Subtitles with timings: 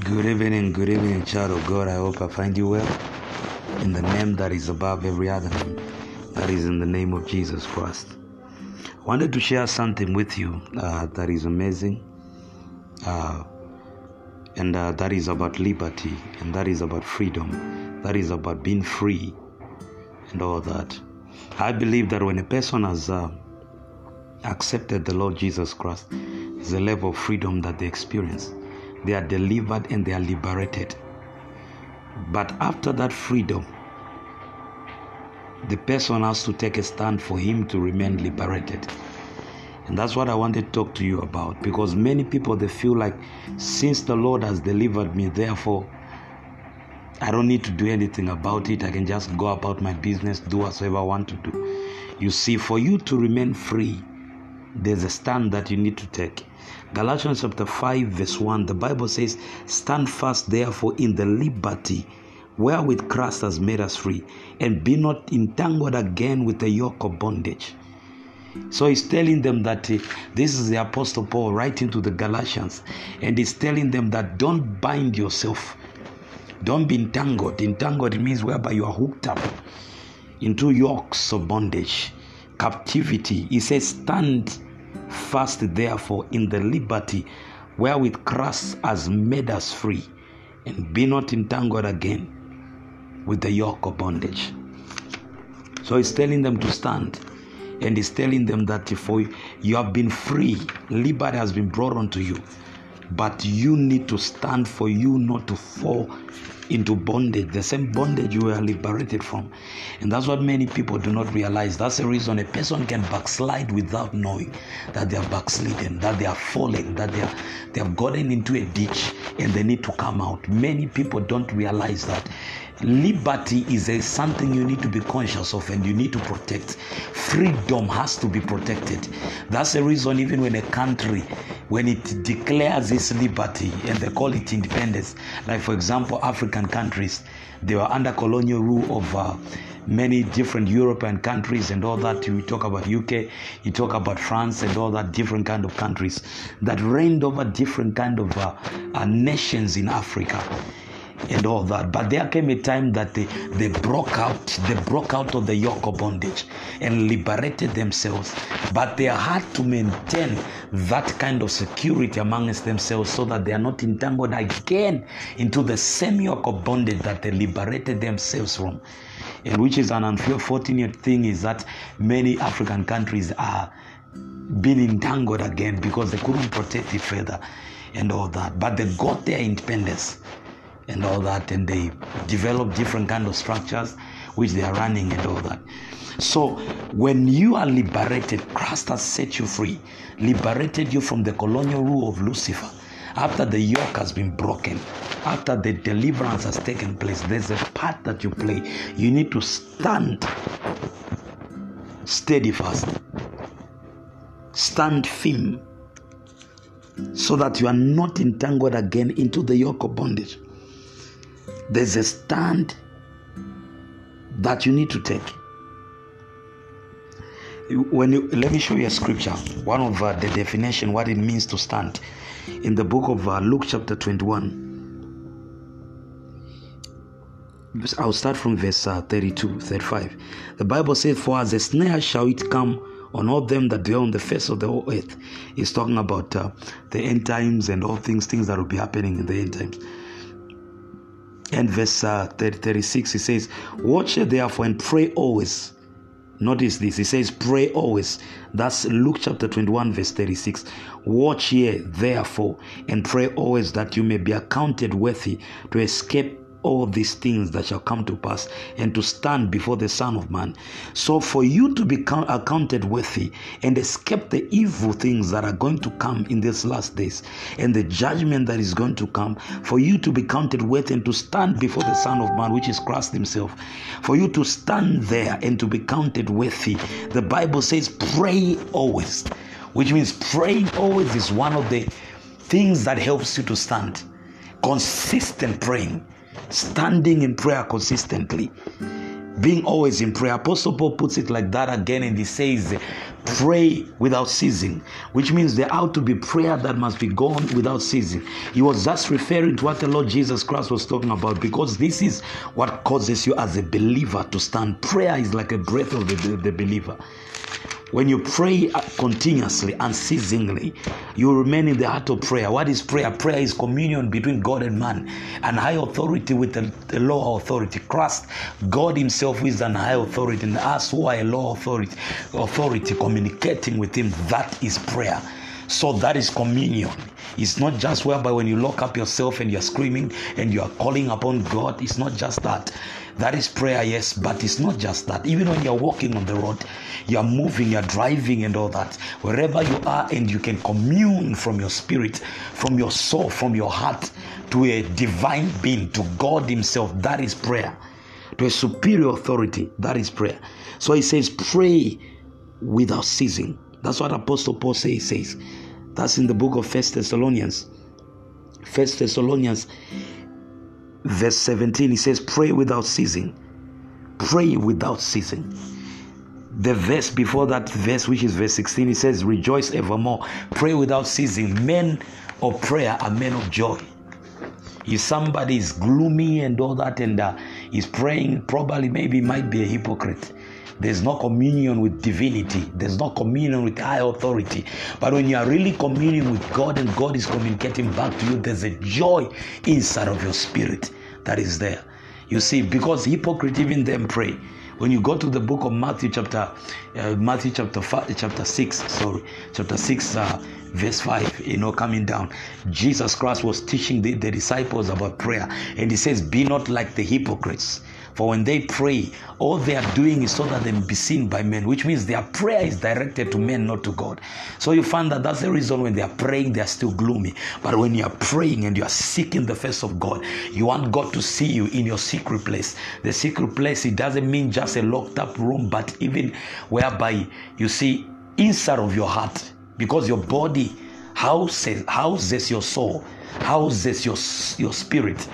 [0.00, 1.86] Good evening, good evening, child of God.
[1.86, 2.98] I hope I find you well.
[3.82, 5.76] In the name that is above every other name,
[6.32, 8.16] that is in the name of Jesus Christ.
[8.86, 12.02] I wanted to share something with you uh, that is amazing,
[13.04, 13.44] uh,
[14.56, 18.82] and uh, that is about liberty, and that is about freedom, that is about being
[18.82, 19.34] free,
[20.30, 20.98] and all that.
[21.58, 23.30] I believe that when a person has uh,
[24.44, 28.54] accepted the Lord Jesus Christ, is a level of freedom that they experience
[29.04, 30.94] they are delivered and they are liberated.
[32.28, 33.66] But after that freedom,
[35.68, 38.86] the person has to take a stand for him to remain liberated.
[39.86, 42.96] And that's what I want to talk to you about because many people they feel
[42.96, 43.14] like
[43.58, 45.88] since the Lord has delivered me, therefore
[47.20, 48.82] I don't need to do anything about it.
[48.82, 52.16] I can just go about my business, do whatever I want to do.
[52.18, 54.04] You see, for you to remain free,
[54.74, 56.46] there's a stand that you need to take.
[56.94, 62.06] Galatians chapter 5, verse 1, the Bible says, Stand fast therefore in the liberty
[62.58, 64.22] wherewith Christ has made us free,
[64.60, 67.74] and be not entangled again with the yoke of bondage.
[68.70, 69.98] So he's telling them that uh,
[70.34, 72.82] this is the Apostle Paul writing to the Galatians,
[73.22, 75.76] and he's telling them that don't bind yourself,
[76.64, 77.62] don't be entangled.
[77.62, 79.40] Entangled means whereby you are hooked up
[80.42, 82.12] into yokes of bondage,
[82.58, 83.46] captivity.
[83.48, 84.58] He says, Stand
[85.12, 87.26] Fast therefore in the liberty
[87.78, 90.04] wherewith Christ has made us free,
[90.66, 92.26] and be not entangled again
[93.26, 94.52] with the yoke of bondage.
[95.82, 97.20] So he's telling them to stand,
[97.80, 99.24] and he's telling them that for
[99.60, 102.40] you have been free, liberty has been brought unto you,
[103.12, 106.10] but you need to stand for you not to fall
[106.70, 109.50] into bondage, the same bondage you were liberated from.
[110.00, 111.76] And that's what many people do not realize.
[111.76, 114.54] That's the reason a person can backslide without knowing
[114.92, 117.30] that they are backslidden, that they are fallen, that they, are,
[117.72, 120.46] they have gotten into a ditch and they need to come out.
[120.48, 122.28] Many people don't realize that
[122.82, 126.76] liberty is a, something you need to be conscious of and you need to protect.
[127.12, 129.06] Freedom has to be protected.
[129.50, 131.22] That's the reason even when a country
[131.72, 135.14] when it declares its liberty and they call it independence
[135.46, 137.22] like for example african countries
[137.62, 139.34] they were under colonial rule of uh,
[139.86, 142.26] many different european countries and all that.
[142.26, 146.22] You talk about uk you talk about france and all that different kind of countries
[146.60, 148.54] that reigned over different kind of uh,
[148.94, 150.42] uh, nations in africa
[151.30, 151.92] and all that.
[151.92, 155.54] But there came a time that they, they broke out, they broke out of the
[155.54, 156.44] yoke of bondage
[156.80, 158.34] and liberated themselves.
[158.72, 160.38] But they had to maintain
[160.72, 165.06] that kind of security amongst themselves so that they are not entangled again
[165.36, 168.80] into the same yoke of bondage that they liberated themselves from.
[169.44, 171.64] And which is an unfortunate thing is that
[171.98, 173.72] many African countries are
[174.60, 177.40] being entangled again because they couldn't protect it further
[177.94, 178.58] and all that.
[178.58, 180.18] But they got their independence
[180.92, 181.90] and all that and they
[182.26, 183.96] develop different kind of structures
[184.34, 185.60] which they are running and all that.
[186.18, 186.56] So
[186.92, 189.80] when you are liberated christ has set you free
[190.18, 192.70] liberated you from the colonial rule of lucifer.
[193.14, 194.78] After the yoke has been broken
[195.24, 198.62] after the deliverance has taken place there's a part that you play.
[198.96, 200.26] You need to stand
[202.04, 202.86] steady fast,
[204.52, 205.60] stand firm
[207.14, 210.38] so that you are not entangled again into the yoke of bondage
[211.70, 212.74] there's a stand
[214.38, 215.22] that you need to take.
[217.90, 219.30] When you let me show you a scripture
[219.64, 222.00] one of uh, the definition what it means to stand.
[222.64, 224.58] In the book of uh, luke chapter 21
[227.98, 230.16] i'll start from verse uh, 32 35
[230.58, 232.78] the bible says for as a snare shall it come
[233.14, 235.16] on all them that dwell on the face of the whole earth.
[235.56, 236.50] It's talking about uh,
[236.90, 239.78] the end times and all things things that will be happening in the end times
[241.52, 243.48] and verse uh, 30, 36 he says
[243.78, 245.72] watch ye therefore and pray always.
[246.40, 248.18] Notice this he says pray always.
[248.54, 250.64] That's luke chapter 21 verse 36
[251.04, 255.38] watch ye therefore and pray always that you may be accounted worthy
[255.70, 259.88] to escape all these things that shall come to pass and to stand before the
[259.88, 260.54] Son of Man.
[260.94, 263.32] So, for you to be accounted worthy
[263.62, 267.22] and escape the evil things that are going to come in these last days
[267.58, 271.04] and the judgment that is going to come, for you to be counted worthy and
[271.04, 273.54] to stand before the Son of Man, which is Christ Himself,
[274.02, 276.74] for you to stand there and to be counted worthy,
[277.10, 279.26] the Bible says, pray always,
[279.72, 281.82] which means praying always is one of the
[282.38, 284.02] things that helps you to stand.
[284.62, 286.06] Consistent praying
[286.52, 288.50] standing in prayer consistently
[289.40, 292.74] being always in prayer apostle paul puts it like that again and he says
[293.24, 294.82] pray without ceasing,
[295.12, 298.26] which means there ought to be prayer that must be gone without ceasing.
[298.52, 302.02] He was just referring to what the Lord Jesus Christ was talking about because this
[302.02, 302.20] is
[302.54, 304.80] what causes you as a believer to stand.
[304.82, 306.96] Prayer is like a breath of the, the, the believer.
[307.92, 310.72] When you pray continuously, unceasingly,
[311.14, 312.50] you remain in the heart of prayer.
[312.50, 313.10] What is prayer?
[313.10, 315.10] Prayer is communion between God and man,
[315.42, 317.80] and high authority with the, the low authority.
[317.80, 318.28] Christ,
[318.70, 321.94] God Himself is an high authority, and us who are a low authority,
[322.32, 324.08] authority communicating with Him.
[324.28, 325.20] That is prayer.
[325.68, 326.90] So that is communion.
[327.36, 331.10] It's not just whereby when you lock up yourself and you're screaming and you're calling
[331.10, 331.82] upon God.
[331.82, 332.72] It's not just that.
[333.18, 335.26] That is prayer, yes, but it's not just that.
[335.26, 336.58] Even when you're walking on the road,
[337.06, 338.96] you're moving, you're driving, and all that.
[339.22, 343.70] Wherever you are, and you can commune from your spirit, from your soul, from your
[343.70, 344.10] heart
[344.50, 346.92] to a divine being, to God Himself.
[347.02, 347.76] That is prayer.
[348.38, 349.70] To a superior authority.
[349.78, 350.38] That is prayer.
[350.78, 351.98] So He says, pray
[352.60, 353.58] without ceasing.
[353.82, 355.08] That's what Apostle Paul says.
[355.08, 355.36] Says.
[355.94, 357.68] That's in the book of First Thessalonians.
[358.64, 359.66] First Thessalonians,
[361.04, 361.90] verse 17.
[361.90, 363.34] He says, Pray without ceasing.
[364.18, 365.52] Pray without ceasing.
[366.58, 370.26] The verse before that verse, which is verse 16, he says, Rejoice evermore.
[370.50, 371.64] Pray without ceasing.
[371.64, 372.00] Men
[372.42, 373.80] of prayer are men of joy.
[374.84, 377.36] If somebody is gloomy and all that and uh,
[377.72, 380.32] is praying, probably maybe might be a hypocrite.
[380.82, 382.70] There's no communion with divinity.
[382.74, 384.66] There's no communion with high authority.
[385.00, 388.36] But when you are really communing with God and God is communicating back to you,
[388.38, 389.28] there's a joy
[389.66, 390.90] inside of your spirit
[391.24, 391.84] that is there.
[392.28, 394.38] You see, because hypocrite even them pray.
[394.78, 396.50] When you go to the book of Matthew chapter
[396.96, 400.42] uh, Matthew chapter five, chapter six, sorry, chapter six, uh,
[400.74, 402.30] verse five, you know, coming down,
[402.70, 405.46] Jesus Christ was teaching the, the disciples about prayer,
[405.76, 407.82] and he says, "Be not like the hypocrites."
[408.14, 411.28] For when they pray, all they are doing is so that they may be seen
[411.28, 414.20] by men, which means their prayer is directed to men, not to God.
[414.58, 417.34] So you find that that's the reason when they are praying, they are still gloomy.
[417.62, 420.92] But when you are praying and you are seeking the face of God, you want
[420.92, 422.76] God to see you in your secret place.
[423.02, 426.34] The secret place, it doesn't mean just a locked up room, but even
[426.68, 427.26] whereby
[427.56, 428.06] you see
[428.36, 430.76] inside of your heart, because your body
[431.14, 433.04] houses, houses your soul,
[433.40, 434.16] houses your,
[434.58, 435.28] your spirit.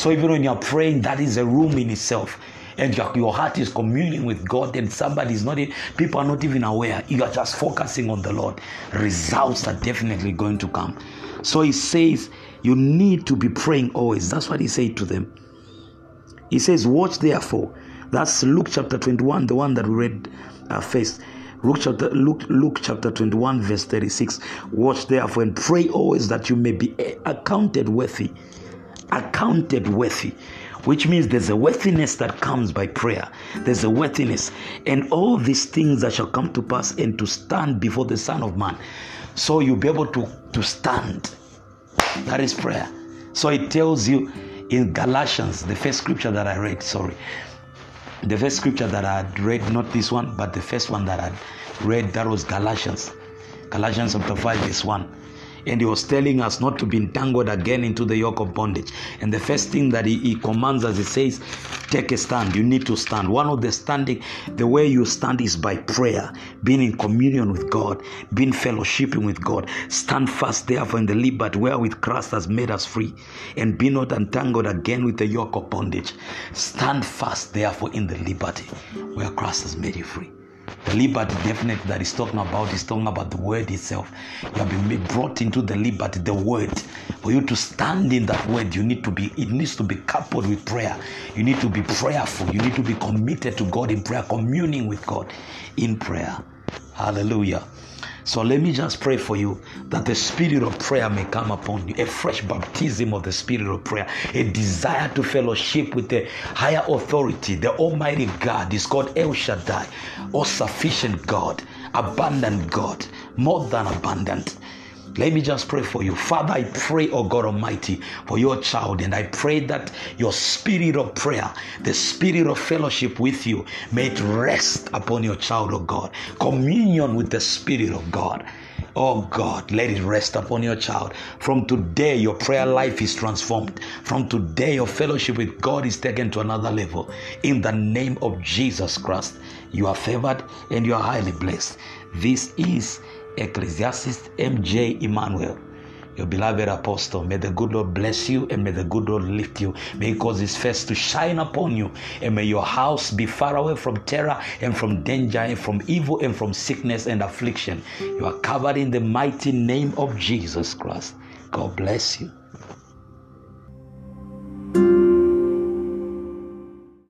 [0.00, 2.40] So even when you're praying, that is a room in itself.
[2.78, 5.58] And your, your heart is communing with God, and somebody is not,
[5.98, 7.04] people are not even aware.
[7.08, 8.62] You are just focusing on the Lord.
[8.94, 10.98] Results are definitely going to come.
[11.42, 12.30] So he says,
[12.62, 14.30] You need to be praying always.
[14.30, 15.30] That's what he said to them.
[16.48, 17.78] He says, Watch therefore.
[18.10, 20.30] That's Luke chapter 21, the one that we read
[20.70, 21.20] uh, first.
[21.62, 24.40] Luke chapter, Luke, Luke chapter 21, verse 36.
[24.72, 26.94] Watch therefore and pray always that you may be
[27.26, 28.32] accounted worthy
[29.12, 30.32] accounted worthy
[30.84, 33.28] which means there's a worthiness that comes by prayer.
[33.56, 34.50] There's a worthiness.
[34.86, 38.42] And all these things that shall come to pass and to stand before the Son
[38.42, 38.76] of Man.
[39.34, 41.34] So you'll be able to, to stand.
[42.24, 42.90] That is prayer.
[43.32, 44.32] So it tells you
[44.70, 47.14] in Galatians, the first scripture that I read, sorry.
[48.22, 51.20] The first scripture that I had read, not this one, but the first one that
[51.20, 51.32] I
[51.82, 53.12] read, that was Galatians.
[53.70, 55.08] Galatians chapter 5, verse 1
[55.66, 58.90] and he was telling us not to be entangled again into the yoke of bondage.
[59.20, 61.40] And the first thing that he, he commands us, he says,
[61.88, 62.54] take a stand.
[62.54, 63.28] You need to stand.
[63.28, 64.22] One of the standing,
[64.56, 66.32] the way you stand is by prayer,
[66.64, 68.02] being in communion with God,
[68.34, 69.68] being fellowshipping with God.
[69.88, 73.14] Stand fast, therefore, in the liberty wherewith Christ has made us free,
[73.56, 76.12] and be not entangled again with the yoke of bondage.
[76.52, 78.64] Stand fast, therefore, in the liberty
[79.14, 80.30] where Christ has made you free.
[80.92, 84.12] Liberty, definitely, that he's talking about is talking about the word itself.
[84.54, 86.80] You have been brought into the liberty, the word.
[87.22, 89.96] For you to stand in that word, you need to be, it needs to be
[89.96, 90.98] coupled with prayer.
[91.34, 92.52] You need to be prayerful.
[92.52, 95.32] You need to be committed to God in prayer, communing with God
[95.76, 96.38] in prayer.
[96.94, 97.68] Hallelujah.
[98.30, 101.88] So let me just pray for you that the spirit of prayer may come upon
[101.88, 106.28] you, a fresh baptism of the spirit of prayer, a desire to fellowship with the
[106.54, 108.72] higher authority, the Almighty God.
[108.72, 109.84] is called El Shaddai,
[110.32, 111.60] all sufficient God,
[111.92, 113.04] abundant God,
[113.36, 114.58] more than abundant.
[115.16, 116.14] Let me just pray for you.
[116.14, 120.96] Father, I pray, oh God Almighty, for your child, and I pray that your spirit
[120.96, 121.52] of prayer,
[121.82, 126.12] the spirit of fellowship with you, may it rest upon your child, oh God.
[126.38, 128.44] Communion with the spirit of God.
[128.96, 131.14] Oh God, let it rest upon your child.
[131.38, 133.80] From today, your prayer life is transformed.
[134.02, 137.10] From today, your fellowship with God is taken to another level.
[137.42, 139.38] In the name of Jesus Christ,
[139.70, 141.78] you are favored and you are highly blessed.
[142.14, 143.00] This is
[143.40, 144.98] Ecclesiastes M.J.
[145.00, 145.58] Emmanuel,
[146.16, 147.24] your beloved apostle.
[147.24, 149.74] May the good Lord bless you and may the good Lord lift you.
[149.96, 153.56] May He cause His face to shine upon you and may your house be far
[153.56, 157.82] away from terror and from danger and from evil and from sickness and affliction.
[158.00, 161.14] You are covered in the mighty name of Jesus Christ.
[161.50, 162.30] God bless you.